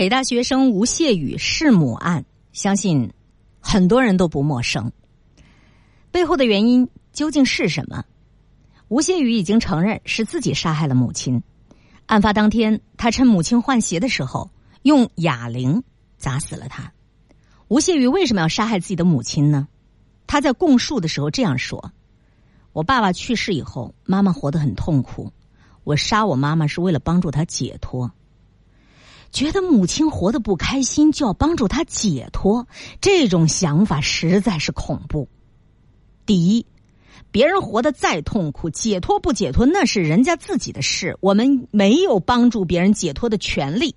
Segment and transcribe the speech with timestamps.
[0.00, 3.12] 北大学生吴谢宇弑母案，相信
[3.60, 4.92] 很多人都不陌生。
[6.10, 8.06] 背后的原因究竟是什么？
[8.88, 11.42] 吴谢宇已经承认是自己杀害了母亲。
[12.06, 14.50] 案发当天，他趁母亲换鞋的时候，
[14.80, 15.82] 用哑铃
[16.16, 16.94] 砸死了她。
[17.68, 19.68] 吴谢宇为什么要杀害自己的母亲呢？
[20.26, 21.92] 他在供述的时候这样说
[22.72, 25.30] ：“我爸爸去世以后，妈妈活得很痛苦，
[25.84, 28.10] 我杀我妈妈是为了帮助她解脱。”
[29.32, 32.66] 觉得母亲活得不开心，就要帮助她解脱，
[33.00, 35.28] 这种想法实在是恐怖。
[36.26, 36.66] 第一，
[37.30, 43.94] 别人活得再痛苦，解脱不解脱那是人家自己的事，我们没有帮助别人解脱的权利。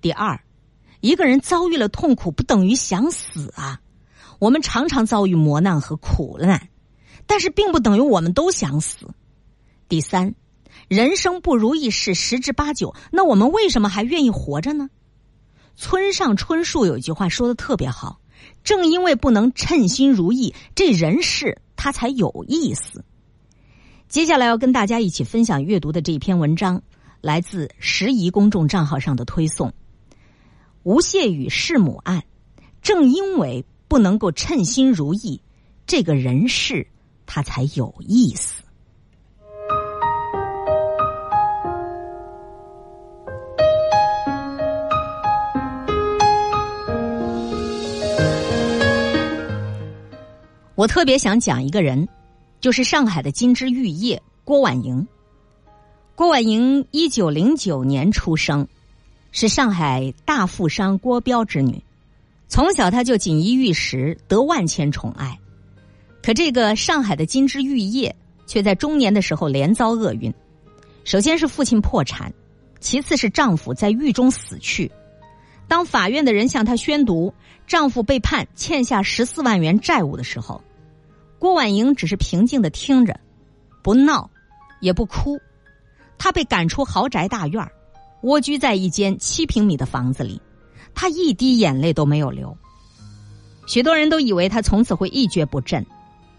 [0.00, 0.40] 第二，
[1.00, 3.80] 一个人遭遇了痛苦，不等于想死啊。
[4.40, 6.68] 我们常常遭遇磨难和苦难，
[7.26, 9.08] 但是并不等于我们都想死。
[9.88, 10.34] 第三。
[10.88, 14.90] 人生不如意事十之八九，那我们为什么还愿意活着呢？
[15.76, 18.20] 村上春树有一句话说的特别好，
[18.62, 23.04] 正因为不能称心如意，这人世它才有意思。
[24.08, 26.82] 接下来要跟大家一起分享阅读的这一篇文章，
[27.22, 29.72] 来自时宜公众账号上的推送：
[30.82, 32.24] 吴谢宇弑母案，
[32.82, 35.40] 正因为不能够称心如意，
[35.86, 36.86] 这个人世
[37.24, 38.61] 它才有意思。
[50.74, 52.08] 我特别想讲一个人，
[52.60, 55.06] 就是上海的金枝玉叶郭婉莹。
[56.14, 58.66] 郭婉莹一九零九年出生，
[59.32, 61.82] 是上海大富商郭彪之女。
[62.48, 65.38] 从小她就锦衣玉食，得万千宠爱。
[66.22, 68.14] 可这个上海的金枝玉叶，
[68.46, 70.32] 却在中年的时候连遭厄运。
[71.04, 72.32] 首先是父亲破产，
[72.78, 74.90] 其次是丈夫在狱中死去。
[75.72, 77.32] 当法院的人向她宣读
[77.66, 80.62] 丈夫被判欠下十四万元债务的时候。
[81.38, 83.18] 郭婉莹只是平静的听着，
[83.82, 84.28] 不闹，
[84.82, 85.40] 也不哭。
[86.18, 87.66] 她被赶出豪宅大院
[88.20, 90.42] 蜗居在一间七平米的房子里，
[90.94, 92.54] 她一滴眼泪都没有流。
[93.66, 95.86] 许多人都以为她从此会一蹶不振，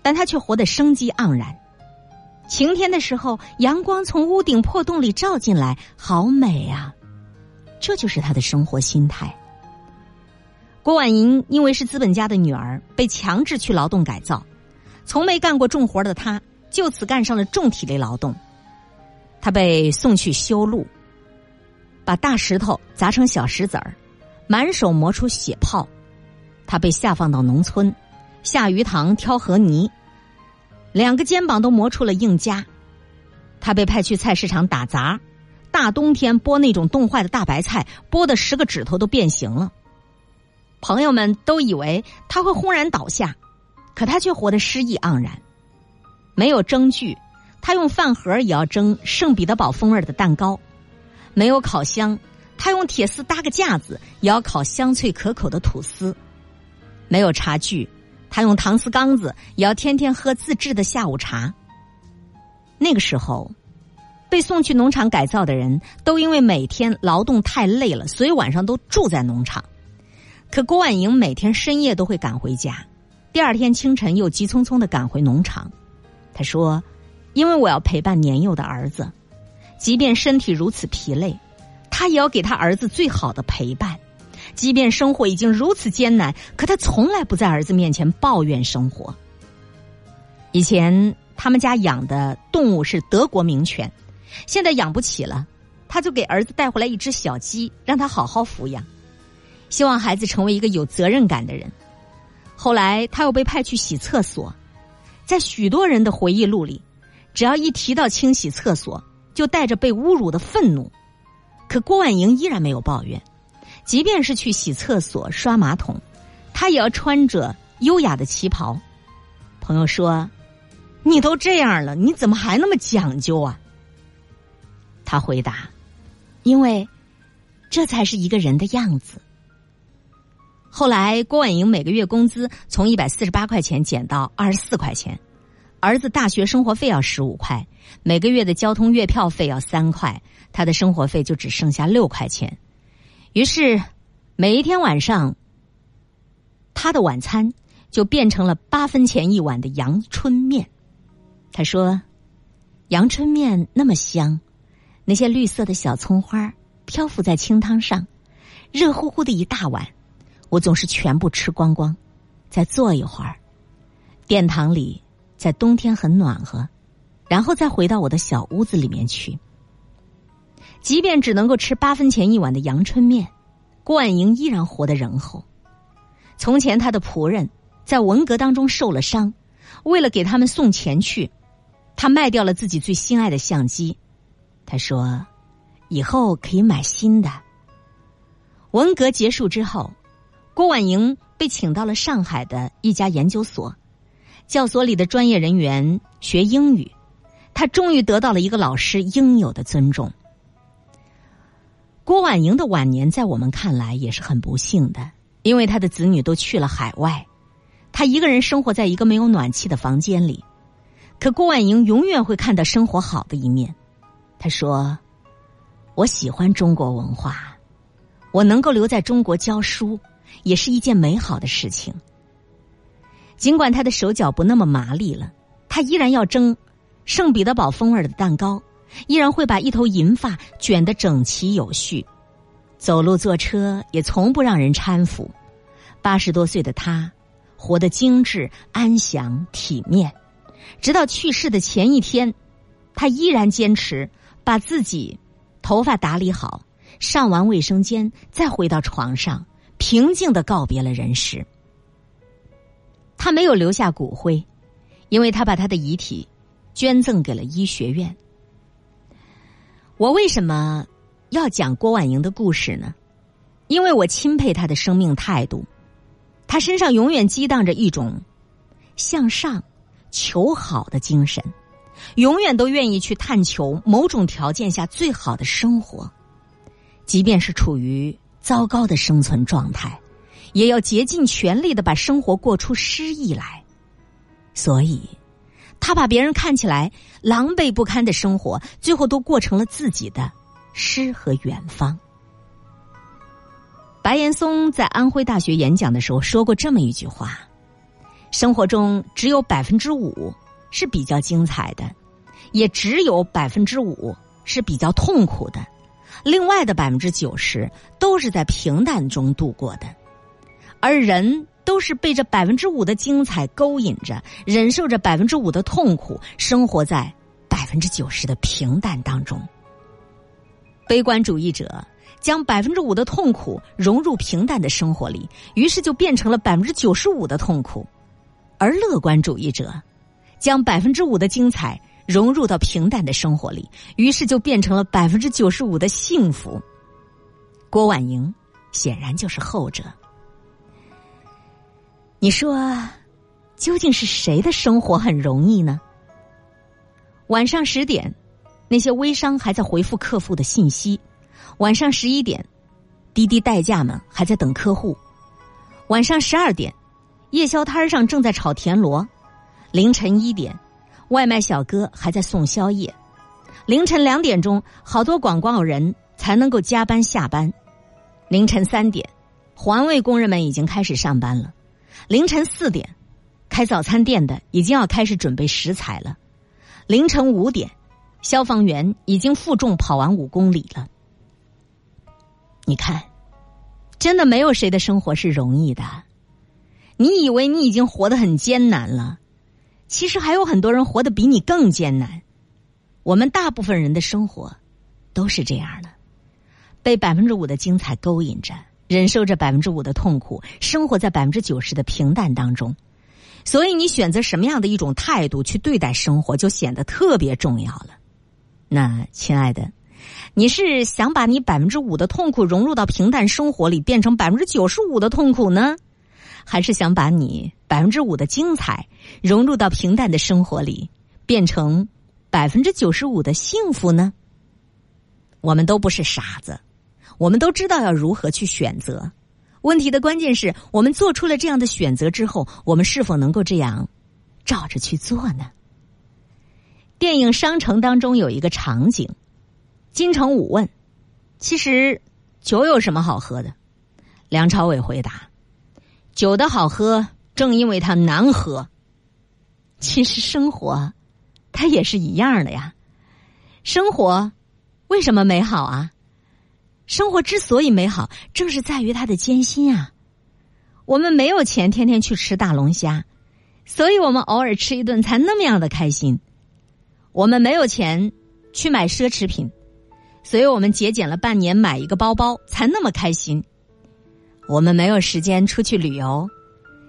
[0.03, 1.57] 但她却活得生机盎然。
[2.47, 6.93] 晴天的时候，阳光从屋顶破洞里照进来，好美啊！
[7.83, 9.35] 这就是他的生活心态。
[10.81, 14.41] 郭婉莹因为是资本家的女儿，被强制去劳动改造。
[15.03, 16.41] 从没干过重活的他，
[16.71, 18.33] 就此干上了重体力劳动。
[19.41, 20.87] 他被送去修路，
[22.05, 23.93] 把大石头砸成小石子儿，
[24.47, 25.85] 满手磨出血泡。
[26.65, 27.93] 他被下放到农村，
[28.43, 29.91] 下鱼塘挑河泥，
[30.93, 32.63] 两个肩膀都磨出了硬痂。
[33.59, 35.19] 他被派去菜市场打杂，
[35.73, 39.73] 大冬天剥那种冻坏的大白菜，剥的十个指头都变形了。
[40.79, 43.35] 朋友们都以为他会轰然倒下。
[43.95, 45.39] 可他却活得诗意盎然，
[46.33, 47.15] 没有蒸具，
[47.61, 50.59] 他用饭盒也要蒸圣彼得堡风味的蛋糕；
[51.35, 52.17] 没有烤箱，
[52.57, 56.11] 他用铁丝搭个架子也要烤香脆可口的吐司；
[57.07, 57.87] 没有茶具，
[58.31, 61.53] 他用搪瓷缸子也要天天喝自制的下午茶。
[62.79, 63.51] 那个时候，
[64.33, 69.63] 被送去农场改造的人都因为每天劳动太累了，所以晚上都住在农场。
[70.49, 72.83] 可郭婉莹每天深夜都会赶回家。
[73.31, 75.71] 第二天清晨，又急匆匆的赶回农场。
[76.33, 76.83] 他说
[77.33, 79.11] ：“因为我要陪伴年幼的儿子，
[79.77, 81.37] 即便身体如此疲累，
[81.91, 83.99] 他也要给他儿子最好的陪伴。
[84.55, 89.15] 即便生活已经如此艰难，可他从来不在儿子面前抱怨生活。
[90.51, 93.91] 以前他们家养的动物是德国名犬，
[94.47, 95.45] 现在养不起了，
[95.87, 98.83] 他就给儿子带回来一只小鸡，让他好好抚养，
[99.69, 101.71] 希望孩子成为一个有责任感的人。”
[102.55, 104.53] 后来，他又被派去洗厕所，
[105.25, 106.81] 在许多人的回忆录里，
[107.33, 110.91] 只要一提到清洗厕所，就带着被侮辱的愤怒。
[111.67, 113.21] 可郭婉莹依然没有抱怨，
[113.83, 115.99] 即便是去洗厕所、刷马桶，
[116.53, 118.79] 她也要穿着优雅的旗袍。
[119.59, 120.29] 朋友说
[121.03, 123.59] ：“你都这样了，你怎么还那么讲究啊？”
[125.05, 125.69] 他回答
[126.43, 126.87] ：“因为
[127.69, 129.21] 这才是一个人的样子。”
[130.69, 135.19] 后来，郭婉莹每个月工资从一百四十八块钱减到二十四块钱，
[135.79, 137.67] 儿子大学生活费要十五块，
[138.01, 140.21] 每个月的交通月票费要三块，
[140.51, 142.57] 他的生活费就只剩下六块钱。
[143.33, 143.83] 于是，
[144.35, 145.35] 每一天晚上，
[146.73, 147.53] 他的晚餐
[147.91, 150.67] 就变成了八分钱一碗的阳春面。
[151.51, 152.01] 他说
[152.89, 154.39] ：“阳春面那么香，
[155.05, 156.53] 那些绿色的小葱花
[156.85, 158.05] 漂浮在清汤上。”
[158.73, 159.87] 热乎乎的一大碗，
[160.49, 161.95] 我总是全部吃光光，
[162.49, 163.35] 再坐一会儿。
[164.25, 164.99] 殿堂里
[165.37, 166.67] 在冬天很暖和，
[167.29, 169.37] 然后再回到我的小屋子里面去。
[170.81, 173.27] 即便只能够吃八分钱一碗的阳春面，
[173.83, 175.45] 郭婉莹依然活得仁厚。
[176.35, 177.47] 从前他的仆人
[177.85, 179.31] 在文革当中受了伤，
[179.83, 181.29] 为了给他们送钱去，
[181.95, 183.95] 他卖掉了自己最心爱的相机。
[184.65, 185.25] 他说
[185.89, 187.29] ：“以后可以买新的。”
[188.71, 189.91] 文革结束之后，
[190.53, 193.75] 郭婉莹被请到了上海的一家研究所，
[194.47, 196.91] 教所里的专业人员学英语，
[197.53, 200.11] 他终于得到了一个老师应有的尊重。
[202.03, 205.11] 郭婉莹的晚年在我们看来也是很不幸的，
[205.43, 207.25] 因为他的子女都去了海外，
[207.91, 210.43] 他一个人生活在一个没有暖气的房间里。
[211.19, 213.73] 可郭婉莹永远会看到生活好的一面。
[214.43, 214.97] 他说
[215.95, 217.57] ：“我喜欢中国文化，
[218.33, 219.97] 我能够留在中国教书，
[220.43, 221.93] 也是一件美好的事情。
[223.37, 225.31] 尽管他的手脚不那么麻利了，
[225.69, 226.57] 他依然要蒸
[227.05, 228.61] 圣彼得堡风味的蛋糕。”
[229.07, 232.05] 依然会把一头银发卷得整齐有序，
[232.77, 235.31] 走路坐车也从不让人搀扶。
[236.01, 237.09] 八十多岁的他，
[237.55, 240.11] 活得精致、安详、体面。
[240.81, 242.33] 直到去世的前一天，
[242.93, 244.09] 他依然坚持
[244.43, 245.19] 把自己
[245.61, 246.61] 头发打理好，
[246.99, 249.45] 上完卫生间，再回到床上，
[249.77, 251.45] 平静的告别了人世。
[253.17, 254.43] 他没有留下骨灰，
[255.09, 256.27] 因为他把他的遗体
[256.73, 258.15] 捐赠给了医学院。
[259.97, 260.85] 我为什么
[261.29, 262.93] 要讲郭婉莹的故事呢？
[263.67, 265.63] 因为我钦佩她的生命态度，
[266.45, 268.21] 她身上永远激荡着一种
[268.97, 269.63] 向上、
[270.11, 271.41] 求好的精神，
[272.15, 276.11] 永远都愿意去探求某种条件下最好的生活，
[277.05, 279.99] 即便是处于糟糕的生存状态，
[280.53, 283.63] 也要竭尽全力的把生活过出诗意来。
[284.53, 285.01] 所以。
[285.85, 286.89] 他把别人看起来
[287.21, 290.31] 狼狈不堪的生活，最后都过成了自己的
[290.71, 291.99] 诗和远方。
[294.01, 297.37] 白岩松在安徽大学演讲的时候说过这么一句话
[298.31, 300.33] ：“生活中只有百分之五
[300.73, 301.89] 是比较精彩的，
[302.51, 305.65] 也只有百分之五是比较痛苦的，
[306.25, 309.87] 另外的百分之九十都是在平淡中度过的，
[310.81, 317.09] 而人。”都是被这百分之五的精彩勾引着，忍受着百分之五的痛苦，生活在
[317.47, 319.41] 百分之九十的平淡当中。
[320.85, 321.81] 悲观主义者
[322.19, 327.81] 将百分之五的痛苦融入平淡的生活里，于是就变成了百分之九十五的痛苦；
[328.57, 329.73] 而乐观主义者
[330.43, 336.61] 将百分之五的精彩融入到平淡的生活里，于是就变成了百分之九十五的幸福。
[337.69, 338.35] 郭婉莹
[338.73, 339.85] 显然就是后者。
[342.19, 342.77] 你说，
[343.55, 345.79] 究竟是谁的生活很容易呢？
[347.27, 348.13] 晚上十点，
[348.67, 350.99] 那些微商还在回复客户的信息；
[351.59, 352.45] 晚上十一点，
[353.13, 354.93] 滴滴代驾们还在等客户；
[355.87, 356.73] 晚上十二点，
[357.29, 359.07] 夜宵摊上正在炒田螺；
[359.73, 360.59] 凌晨一点，
[361.07, 362.93] 外卖小哥还在送宵夜；
[363.65, 367.49] 凌晨两点钟，好多广告人才能够加班下班；
[368.29, 369.09] 凌晨三点，
[369.55, 371.51] 环卫工人们已经开始上班了。
[372.07, 372.93] 凌晨四点，
[373.49, 376.19] 开早餐店的已经要开始准备食材了。
[376.85, 377.71] 凌晨五点，
[378.21, 380.87] 消防员已经负重跑完五公里了。
[382.65, 383.01] 你看，
[383.97, 385.83] 真的没有谁的生活是容易的。
[386.95, 389.17] 你以为你已经活得很艰难了，
[389.93, 392.23] 其实还有很多人活得比你更艰难。
[393.03, 394.51] 我们大部分人的生活
[395.13, 395.89] 都是这样的，
[396.81, 398.55] 被百分之五的精彩勾引着。
[398.87, 402.75] 忍受着百分之五的痛苦，生活在百分之九十的平淡当中，
[403.45, 407.89] 所以你选择什么样的一种态度去对待生活，就显得特别重要了。
[408.69, 409.71] 那亲爱的，
[410.33, 415.75] 你是想把你百分之五的痛苦融入到平淡生活里，变成百分之九十五的痛苦呢，
[416.45, 418.87] 还是想把你百分之五的精彩
[419.23, 420.91] 融入到平淡的生活里，
[421.25, 421.87] 变成
[422.29, 424.13] 百分之九十五的幸福呢？
[425.41, 426.59] 我们都不是傻子。
[427.17, 429.11] 我们都知道要如何去选择，
[429.61, 433.89] 问题的关键是我们做出了这样的选择之后，我们是否能够这样
[434.45, 435.49] 照着去做呢？
[436.99, 439.09] 电影《商城》当中有一个场景，
[439.91, 440.69] 金城武问
[441.39, 442.03] ：“其实
[442.39, 443.51] 酒有什么好喝的？”
[444.29, 445.23] 梁朝伟回答
[446.13, 448.67] ：“酒的好喝，正因为它难喝。”
[449.79, 450.93] 其实生活，
[451.51, 452.73] 它也是一样的呀。
[453.63, 454.31] 生活
[454.87, 455.91] 为什么美好啊？
[456.85, 459.91] 生活之所以美好，正是在于它的艰辛啊。
[460.85, 463.05] 我们没有钱天天去吃大龙虾，
[463.65, 466.19] 所以我们偶尔吃一顿才那么样的开心。
[467.13, 468.11] 我们没有钱
[468.53, 469.49] 去买奢侈品，
[470.23, 473.43] 所以我们节俭了半年买一个包包才那么开心。
[474.47, 476.29] 我们没有时间出去旅游，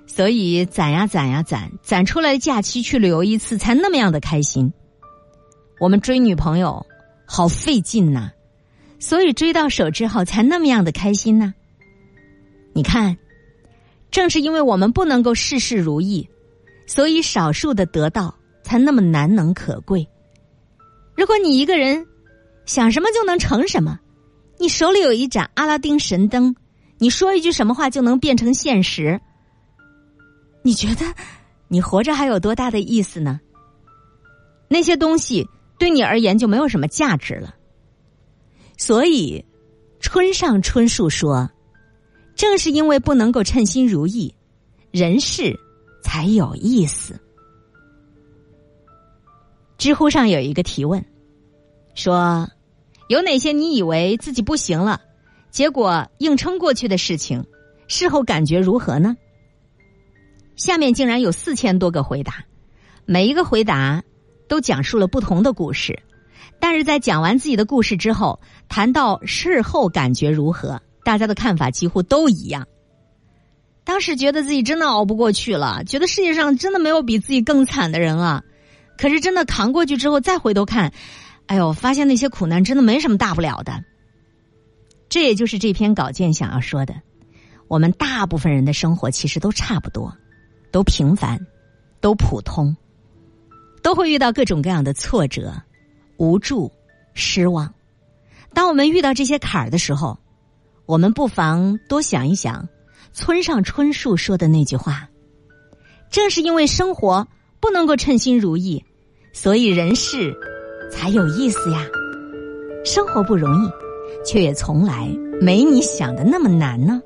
[0.07, 4.73] 所以攒呀攒呀攒，攒出来的假期去旅游一次才那么样的开心。
[5.81, 6.87] 我们追女朋友
[7.27, 8.31] 好费劲呐，
[8.99, 11.55] 所以追到手之后才那么样的开心呢。
[12.73, 13.17] 你看。
[14.11, 16.29] 正是因为我们不能够事事如意，
[16.87, 18.33] 所以少数的得到
[18.63, 20.09] 才那么难能可贵。
[21.17, 22.07] 如果你一个人
[22.65, 23.99] 想什么就能成什么，
[24.57, 26.55] 你手里有一盏阿拉丁神灯，
[26.99, 29.21] 你说一句什么话就能变成现实，
[30.65, 31.05] 你觉得
[31.69, 33.39] 你活着还有多大的意思呢？
[34.67, 35.47] 那些东西
[35.79, 37.55] 对你而言就没有什么价值了。
[38.77, 39.45] 所以，
[40.01, 41.49] 村上春树说。
[42.37, 44.35] 正是因为不能够称心如意，
[44.91, 45.57] 人事
[46.03, 47.17] 才有意思。
[49.79, 51.05] 知乎上有一个提问，
[51.95, 52.51] 说
[53.09, 55.01] 有哪些你以为自己不行了，
[55.53, 57.47] 结果硬撑过去的事情，
[57.87, 59.17] 事后感觉如何呢？
[60.57, 62.45] 下面竟然有四千多个回答，
[63.07, 64.03] 每一个回答
[64.49, 66.03] 都讲述了不同的故事，
[66.61, 70.81] 但是在讲完自己的故事之后，谈到事后感觉如何？
[71.05, 72.67] 大家的看法几乎都一样。
[73.85, 78.43] 当时觉得自己真的熬不过去了，觉得世界上真的没有比自己更惨的人了。
[78.97, 80.93] 可是真的扛过去之后，再回头看，
[81.47, 83.85] 哎呦，发现那些苦难真的没什么大不了的。
[85.11, 86.95] 这也就是这篇稿件想要说的：
[87.69, 90.17] 我们大部分人的生活其实都差不多，
[90.75, 91.39] 都平凡，
[92.01, 92.77] 都普通，
[93.81, 95.55] 都会遇到各种各样的挫折、
[96.17, 96.69] 无助、
[97.13, 97.73] 失望。
[98.53, 100.19] 当我们遇到这些坎儿的时候，
[100.85, 102.69] 我们不妨多想一想，
[103.13, 105.09] 村上春树说的那句话
[106.11, 107.29] ：“正是因为生活
[107.61, 108.85] 不能够称心如意，
[109.33, 110.37] 所以人事
[110.91, 111.87] 才有意思呀。
[112.85, 113.71] 生活不容易，
[114.27, 115.07] 却也从来
[115.41, 117.01] 没你想的那么难呢。”